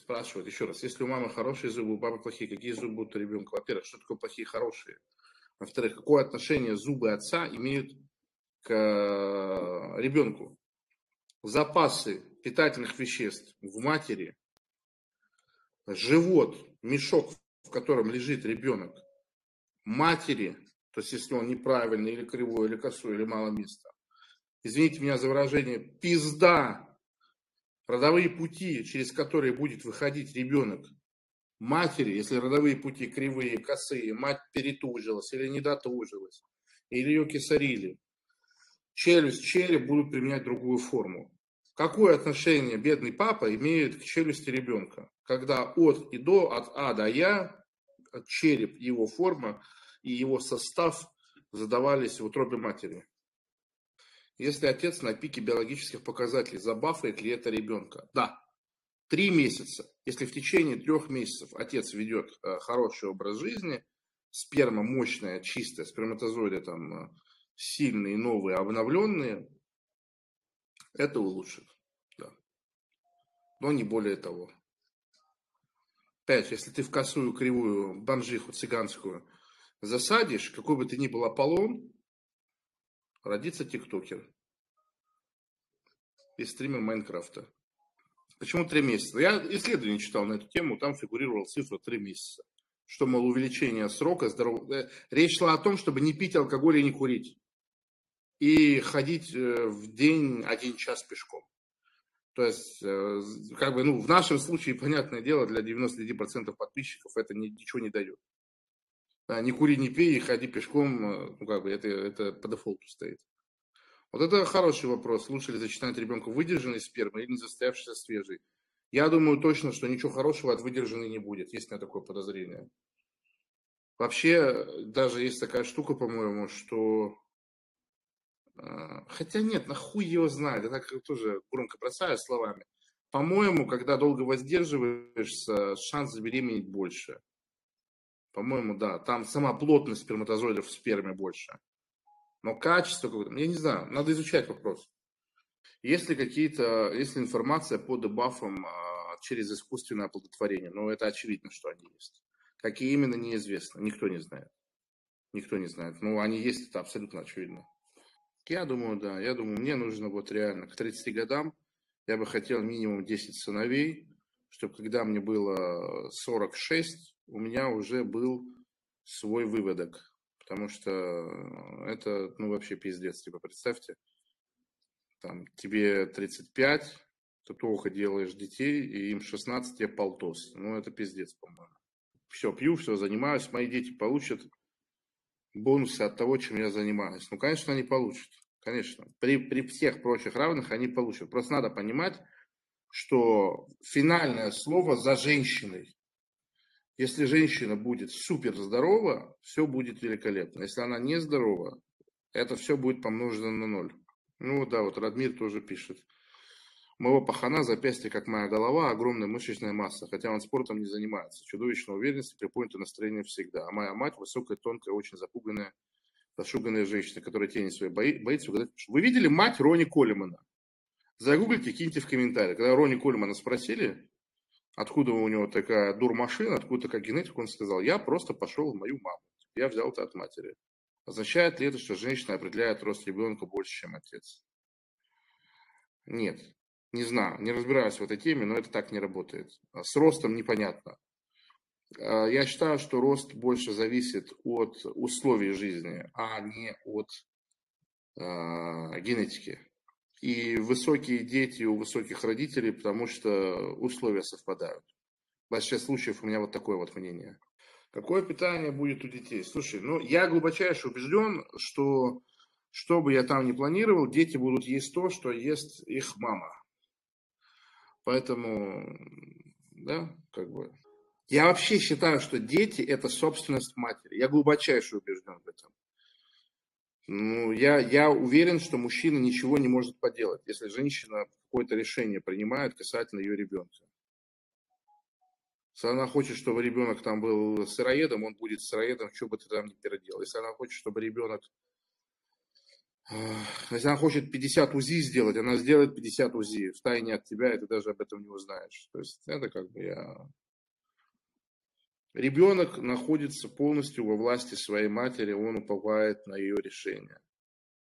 спрашивают 0.00 0.46
еще 0.46 0.64
раз, 0.64 0.82
если 0.82 1.04
у 1.04 1.06
мамы 1.06 1.30
хорошие 1.30 1.70
зубы, 1.70 1.94
у 1.94 1.98
папы 1.98 2.18
плохие, 2.18 2.50
какие 2.50 2.72
зубы 2.72 2.94
будут 2.94 3.16
у 3.16 3.18
ребенка? 3.18 3.54
Во-первых, 3.54 3.84
что 3.84 3.98
такое 3.98 4.16
плохие, 4.16 4.46
хорошие? 4.46 4.98
Во-вторых, 5.58 5.96
какое 5.96 6.24
отношение 6.24 6.76
зубы 6.76 7.12
отца 7.12 7.46
имеют 7.46 7.92
к 8.62 8.70
э, 8.70 10.00
ребенку? 10.00 10.56
Запасы 11.42 12.20
питательных 12.42 12.98
веществ 12.98 13.54
в 13.60 13.78
матери, 13.80 14.36
живот, 15.86 16.56
мешок, 16.82 17.32
в 17.62 17.70
котором 17.70 18.10
лежит 18.10 18.44
ребенок, 18.44 18.94
матери, 19.84 20.56
то 20.92 21.00
есть 21.00 21.12
если 21.12 21.34
он 21.34 21.48
неправильный 21.48 22.12
или 22.12 22.24
кривой, 22.24 22.68
или 22.68 22.76
косой, 22.76 23.14
или 23.14 23.24
мало 23.24 23.50
места, 23.50 23.90
извините 24.62 25.00
меня 25.00 25.18
за 25.18 25.28
выражение, 25.28 25.78
пизда, 25.78 26.89
родовые 27.90 28.30
пути, 28.30 28.84
через 28.84 29.12
которые 29.12 29.52
будет 29.52 29.84
выходить 29.84 30.34
ребенок, 30.34 30.86
матери, 31.58 32.12
если 32.12 32.36
родовые 32.36 32.76
пути 32.76 33.06
кривые, 33.06 33.58
косые, 33.58 34.14
мать 34.14 34.40
перетужилась 34.52 35.32
или 35.32 35.48
недотужилась, 35.48 36.42
или 36.88 37.08
ее 37.08 37.26
кисарили, 37.26 37.98
челюсть, 38.94 39.44
череп 39.44 39.86
будут 39.86 40.10
применять 40.10 40.44
другую 40.44 40.78
форму. 40.78 41.32
Какое 41.74 42.14
отношение 42.14 42.76
бедный 42.76 43.12
папа 43.12 43.54
имеет 43.54 44.00
к 44.00 44.04
челюсти 44.04 44.50
ребенка, 44.50 45.10
когда 45.22 45.64
от 45.64 46.12
и 46.12 46.18
до, 46.18 46.52
от 46.52 46.70
А 46.74 46.92
до 46.94 47.06
Я, 47.06 47.64
череп, 48.26 48.76
его 48.78 49.06
форма 49.06 49.62
и 50.02 50.12
его 50.12 50.40
состав 50.40 51.06
задавались 51.52 52.20
в 52.20 52.24
утробе 52.24 52.56
матери? 52.56 53.06
Если 54.40 54.64
отец 54.64 55.02
на 55.02 55.12
пике 55.12 55.42
биологических 55.42 56.02
показателей 56.02 56.60
забафает 56.60 57.20
ли 57.20 57.30
это 57.30 57.50
ребенка? 57.50 58.08
Да. 58.14 58.42
Три 59.08 59.28
месяца. 59.28 59.84
Если 60.06 60.24
в 60.24 60.32
течение 60.32 60.76
трех 60.76 61.10
месяцев 61.10 61.54
отец 61.54 61.92
ведет 61.92 62.32
э, 62.42 62.58
хороший 62.60 63.10
образ 63.10 63.36
жизни, 63.38 63.84
сперма 64.30 64.82
мощная, 64.82 65.42
чистая, 65.42 65.84
сперматозоиды 65.84 66.62
там 66.62 66.94
э, 66.94 67.10
сильные, 67.54 68.16
новые, 68.16 68.56
обновленные, 68.56 69.46
это 70.94 71.20
улучшит. 71.20 71.68
Да. 72.16 72.32
Но 73.60 73.72
не 73.72 73.84
более 73.84 74.16
того. 74.16 74.50
Опять, 76.24 76.50
если 76.50 76.70
ты 76.70 76.82
в 76.82 76.90
косую, 76.90 77.34
кривую, 77.34 78.00
бомжиху, 78.00 78.52
цыганскую 78.52 79.22
засадишь, 79.82 80.48
какой 80.48 80.76
бы 80.76 80.86
ты 80.86 80.96
ни 80.96 81.08
был 81.08 81.26
Аполлон, 81.26 81.92
родится 83.22 83.64
тиктокер 83.64 84.26
и 86.36 86.44
стример 86.44 86.80
Майнкрафта. 86.80 87.46
Почему 88.38 88.64
три 88.64 88.80
месяца? 88.80 89.18
Я 89.18 89.36
исследование 89.54 89.98
читал 89.98 90.24
на 90.24 90.34
эту 90.34 90.48
тему, 90.48 90.78
там 90.78 90.94
фигурировала 90.94 91.44
цифра 91.44 91.78
три 91.78 91.98
месяца. 91.98 92.42
Что, 92.86 93.06
мол, 93.06 93.26
увеличение 93.26 93.88
срока 93.88 94.30
здоров... 94.30 94.68
Э, 94.70 94.88
речь 95.10 95.38
шла 95.38 95.52
о 95.52 95.58
том, 95.58 95.76
чтобы 95.76 96.00
не 96.00 96.14
пить 96.14 96.34
алкоголь 96.34 96.78
и 96.78 96.82
не 96.82 96.90
курить. 96.90 97.38
И 98.38 98.80
ходить 98.80 99.34
э, 99.34 99.66
в 99.66 99.94
день 99.94 100.42
один 100.44 100.76
час 100.76 101.02
пешком. 101.02 101.42
То 102.32 102.44
есть, 102.46 102.82
э, 102.82 103.20
как 103.58 103.74
бы, 103.74 103.84
ну, 103.84 104.00
в 104.00 104.08
нашем 104.08 104.38
случае, 104.38 104.74
понятное 104.74 105.20
дело, 105.20 105.46
для 105.46 105.60
99% 105.60 106.52
подписчиков 106.54 107.12
это 107.16 107.34
ничего 107.34 107.80
не 107.80 107.90
дает. 107.90 108.16
Да, 109.30 109.40
не 109.42 109.52
кури, 109.52 109.76
не 109.76 109.88
пей, 109.88 110.18
ходи 110.18 110.48
пешком, 110.48 111.04
э, 111.04 111.36
ну, 111.38 111.46
как 111.46 111.62
бы 111.62 111.70
это, 111.70 111.86
это 111.86 112.32
по 112.32 112.48
дефолту 112.48 112.84
стоит. 112.88 113.20
Вот 114.10 114.22
это 114.22 114.44
хороший 114.44 114.86
вопрос. 114.90 115.30
Лучше 115.30 115.52
ли 115.52 115.58
зачитать 115.58 115.96
ребенку 115.98 116.32
выдержанный 116.32 116.80
спермы 116.80 117.22
или 117.22 117.30
не 117.30 117.36
застоявшийся 117.36 117.94
свежий? 117.94 118.40
Я 118.90 119.08
думаю 119.08 119.38
точно, 119.40 119.70
что 119.70 119.86
ничего 119.86 120.10
хорошего 120.10 120.52
от 120.52 120.62
выдержанной 120.62 121.08
не 121.08 121.20
будет. 121.20 121.52
Есть 121.52 121.70
у 121.70 121.74
меня 121.74 121.80
такое 121.80 122.02
подозрение. 122.02 122.68
Вообще, 123.98 124.84
даже 124.86 125.22
есть 125.22 125.38
такая 125.38 125.62
штука, 125.62 125.94
по-моему, 125.94 126.48
что... 126.48 127.16
Э, 128.56 129.04
хотя 129.10 129.42
нет, 129.42 129.68
нахуй 129.68 130.06
его 130.06 130.28
знает. 130.28 130.64
Я 130.64 130.70
так 130.70 130.90
тоже 131.04 131.40
громко 131.52 131.78
бросаю 131.78 132.18
словами. 132.18 132.64
По-моему, 133.12 133.68
когда 133.68 133.96
долго 133.96 134.22
воздерживаешься, 134.22 135.76
шанс 135.76 136.14
забеременеть 136.14 136.68
больше. 136.68 137.20
По-моему, 138.32 138.76
да. 138.76 138.98
Там 138.98 139.24
сама 139.24 139.52
плотность 139.54 140.02
сперматозоидов 140.02 140.66
в 140.66 140.70
сперме 140.70 141.12
больше. 141.12 141.58
Но 142.42 142.58
качество 142.58 143.08
какое-то, 143.08 143.34
я 143.34 143.46
не 143.46 143.54
знаю, 143.54 143.90
надо 143.92 144.12
изучать 144.12 144.48
вопрос. 144.48 144.88
Есть 145.82 146.08
ли 146.08 146.16
какие-то, 146.16 146.92
есть 146.92 147.16
ли 147.16 147.22
информация 147.22 147.78
по 147.78 147.96
дебафам 147.96 148.66
а, 148.66 149.18
через 149.20 149.50
искусственное 149.50 150.06
оплодотворение? 150.06 150.70
Ну, 150.70 150.88
это 150.88 151.06
очевидно, 151.06 151.50
что 151.50 151.68
они 151.68 151.84
есть. 151.94 152.22
Какие 152.56 152.92
именно, 152.92 153.14
неизвестно. 153.14 153.80
Никто 153.80 154.08
не 154.08 154.18
знает. 154.18 154.48
Никто 155.32 155.58
не 155.58 155.66
знает. 155.66 156.00
Ну, 156.00 156.20
они 156.20 156.40
есть, 156.40 156.70
это 156.70 156.80
абсолютно 156.80 157.20
очевидно. 157.20 157.66
Я 158.46 158.64
думаю, 158.64 158.98
да. 158.98 159.20
Я 159.20 159.34
думаю, 159.34 159.58
мне 159.58 159.76
нужно 159.76 160.08
вот 160.08 160.30
реально 160.32 160.66
к 160.66 160.76
30 160.76 161.14
годам 161.14 161.54
я 162.10 162.16
бы 162.16 162.26
хотел 162.26 162.60
минимум 162.60 163.04
10 163.04 163.36
сыновей, 163.36 164.08
чтобы 164.50 164.74
когда 164.74 165.04
мне 165.04 165.20
было 165.20 166.10
46, 166.10 167.16
у 167.28 167.38
меня 167.38 167.68
уже 167.68 168.04
был 168.04 168.44
свой 169.04 169.46
выводок. 169.46 170.12
Потому 170.38 170.68
что 170.68 170.90
это, 171.86 172.34
ну, 172.38 172.50
вообще 172.50 172.76
пиздец. 172.76 173.22
Типа, 173.22 173.38
представьте, 173.38 173.94
там, 175.20 175.46
тебе 175.56 176.06
35, 176.06 176.98
ты 177.44 177.54
плохо 177.54 177.90
делаешь 177.90 178.34
детей, 178.34 178.82
и 178.82 179.10
им 179.10 179.20
16, 179.20 179.78
тебе 179.78 179.88
полтос. 179.88 180.52
Ну, 180.54 180.76
это 180.76 180.90
пиздец, 180.90 181.34
по-моему. 181.34 181.74
Все, 182.28 182.52
пью, 182.52 182.76
все, 182.76 182.96
занимаюсь. 182.96 183.50
Мои 183.52 183.66
дети 183.66 183.92
получат 183.92 184.40
бонусы 185.54 186.02
от 186.02 186.16
того, 186.16 186.36
чем 186.36 186.58
я 186.58 186.70
занимаюсь. 186.70 187.30
Ну, 187.30 187.38
конечно, 187.38 187.72
они 187.72 187.82
получат. 187.82 188.28
Конечно. 188.60 189.06
При, 189.20 189.36
при 189.36 189.66
всех 189.66 190.02
прочих 190.02 190.34
равных 190.34 190.70
они 190.70 190.88
получат. 190.88 191.30
Просто 191.30 191.52
надо 191.52 191.70
понимать, 191.70 192.20
что 192.90 193.68
финальное 193.82 194.50
слово 194.50 194.96
за 194.96 195.16
женщиной. 195.16 195.94
Если 196.98 197.24
женщина 197.24 197.76
будет 197.76 198.10
супер 198.10 198.54
здорова, 198.56 199.34
все 199.40 199.66
будет 199.66 200.02
великолепно. 200.02 200.64
Если 200.64 200.82
она 200.82 200.98
не 200.98 201.18
здорова, 201.20 201.80
это 202.32 202.56
все 202.56 202.76
будет 202.76 203.02
помножено 203.02 203.50
на 203.50 203.66
ноль. 203.66 203.94
Ну 204.38 204.66
да, 204.66 204.82
вот 204.82 204.98
Радмир 204.98 205.36
тоже 205.36 205.60
пишет. 205.60 205.98
моего 206.98 207.24
пахана 207.24 207.62
запястье, 207.62 208.10
как 208.10 208.26
моя 208.26 208.48
голова, 208.48 208.90
огромная 208.90 209.28
мышечная 209.28 209.72
масса, 209.72 210.06
хотя 210.10 210.30
он 210.30 210.40
спортом 210.40 210.78
не 210.78 210.86
занимается. 210.86 211.42
Чудовищная 211.46 211.96
уверенность, 211.96 212.36
приподнятое 212.38 212.80
настроение 212.80 213.22
всегда. 213.22 213.66
А 213.66 213.70
моя 213.70 213.94
мать 213.94 214.18
высокая, 214.18 214.58
тонкая, 214.58 214.94
очень 214.94 215.16
запуганная, 215.16 215.72
зашуганная 216.36 216.84
женщина, 216.84 217.22
которая 217.22 217.48
тени 217.48 217.70
своей 217.70 217.92
бои, 217.92 218.18
боится. 218.18 218.50
Вы 218.52 219.00
видели 219.00 219.28
мать 219.28 219.60
Рони 219.60 219.84
Колемана? 219.84 220.38
Загуглите, 221.20 221.72
киньте 221.72 222.00
в 222.00 222.08
комментарии. 222.08 222.54
Когда 222.54 222.74
Рони 222.74 222.98
Колемана 222.98 223.34
спросили, 223.34 224.08
откуда 224.74 225.12
у 225.12 225.28
него 225.28 225.48
такая 225.48 225.92
дурмашина, 225.92 226.54
откуда 226.54 226.88
такая 226.88 227.02
генетика, 227.02 227.40
он 227.40 227.46
сказал, 227.46 227.82
я 227.82 227.98
просто 227.98 228.32
пошел 228.32 228.72
в 228.72 228.76
мою 228.76 228.98
маму. 229.02 229.20
Я 229.54 229.68
взял 229.68 229.90
это 229.90 230.02
от 230.02 230.14
матери. 230.14 230.54
Означает 231.04 231.60
ли 231.60 231.66
это, 231.66 231.76
что 231.76 231.94
женщина 231.94 232.36
определяет 232.36 232.82
рост 232.82 233.06
ребенка 233.06 233.44
больше, 233.44 233.82
чем 233.82 233.96
отец? 233.96 234.42
Нет, 236.06 236.40
не 236.92 237.04
знаю, 237.04 237.38
не 237.42 237.52
разбираюсь 237.52 238.00
в 238.00 238.02
этой 238.02 238.16
теме, 238.16 238.46
но 238.46 238.54
это 238.54 238.70
так 238.70 238.90
не 238.90 238.98
работает. 238.98 239.50
С 239.74 239.96
ростом 239.96 240.34
непонятно. 240.34 240.96
А, 241.98 242.28
я 242.28 242.46
считаю, 242.46 242.78
что 242.78 242.98
рост 242.98 243.34
больше 243.34 243.72
зависит 243.72 244.32
от 244.42 244.74
условий 244.94 245.52
жизни, 245.52 246.02
а 246.14 246.40
не 246.40 246.74
от 246.86 247.10
э, 248.16 249.00
генетики 249.02 249.69
и 250.20 250.56
высокие 250.56 251.24
дети 251.24 251.62
у 251.64 251.76
высоких 251.76 252.24
родителей, 252.24 252.72
потому 252.72 253.06
что 253.06 253.74
условия 253.74 254.22
совпадают. 254.22 254.84
В 255.48 255.52
большинстве 255.52 255.78
случаев 255.78 256.22
у 256.22 256.26
меня 256.26 256.40
вот 256.40 256.52
такое 256.52 256.76
вот 256.76 256.94
мнение. 256.94 257.38
Какое 257.90 258.22
питание 258.22 258.70
будет 258.70 259.04
у 259.04 259.08
детей? 259.08 259.42
Слушай, 259.42 259.80
ну 259.80 259.98
я 259.98 260.28
глубочайше 260.28 260.88
убежден, 260.88 261.44
что 261.56 262.22
что 262.70 263.02
бы 263.02 263.12
я 263.12 263.24
там 263.24 263.46
ни 263.46 263.52
планировал, 263.52 264.08
дети 264.08 264.36
будут 264.36 264.64
есть 264.64 264.94
то, 264.94 265.10
что 265.10 265.32
ест 265.32 265.82
их 265.88 266.16
мама. 266.16 266.52
Поэтому, 268.04 268.96
да, 269.72 270.14
как 270.32 270.50
бы. 270.50 270.72
Я 271.28 271.46
вообще 271.46 271.78
считаю, 271.78 272.20
что 272.20 272.38
дети– 272.38 272.82
это 272.82 273.08
собственность 273.08 273.76
матери. 273.76 274.18
Я 274.18 274.28
глубочайше 274.28 274.96
убежден 274.96 275.40
в 275.40 275.48
этом. 275.48 275.72
Ну, 277.06 277.52
я, 277.52 277.78
я 277.78 278.10
уверен, 278.10 278.60
что 278.60 278.76
мужчина 278.76 279.18
ничего 279.18 279.58
не 279.58 279.68
может 279.68 279.98
поделать, 279.98 280.42
если 280.46 280.68
женщина 280.68 281.26
какое-то 281.46 281.74
решение 281.74 282.20
принимает 282.20 282.74
касательно 282.74 283.20
ее 283.20 283.36
ребенка. 283.36 283.74
Если 285.74 285.88
она 285.88 286.06
хочет, 286.06 286.36
чтобы 286.36 286.62
ребенок 286.62 287.02
там 287.02 287.20
был 287.20 287.66
сыроедом, 287.66 288.24
он 288.24 288.34
будет 288.34 288.60
сыроедом, 288.60 289.10
что 289.12 289.28
бы 289.28 289.38
ты 289.38 289.48
там 289.48 289.66
ни 289.66 289.74
переделал. 289.74 290.20
Если 290.20 290.38
она 290.38 290.52
хочет, 290.52 290.74
чтобы 290.74 291.00
ребенок... 291.00 291.40
А, 293.10 293.14
если 293.70 293.88
она 293.88 293.96
хочет 293.96 294.30
50 294.30 294.74
УЗИ 294.74 295.00
сделать, 295.00 295.36
она 295.36 295.56
сделает 295.56 295.94
50 295.94 296.34
УЗИ 296.34 296.72
в 296.72 296.82
тайне 296.82 297.14
от 297.14 297.24
тебя, 297.24 297.54
и 297.54 297.58
ты 297.58 297.66
даже 297.66 297.90
об 297.90 298.00
этом 298.00 298.22
не 298.22 298.28
узнаешь. 298.28 298.88
То 298.92 298.98
есть 298.98 299.22
это 299.26 299.48
как 299.48 299.70
бы 299.70 299.82
я 299.82 300.28
Ребенок 302.14 302.78
находится 302.78 303.48
полностью 303.48 304.04
во 304.04 304.16
власти 304.16 304.56
своей 304.56 304.88
матери, 304.88 305.32
он 305.32 305.56
уповает 305.56 306.26
на 306.26 306.36
ее 306.36 306.56
решение. 306.56 307.18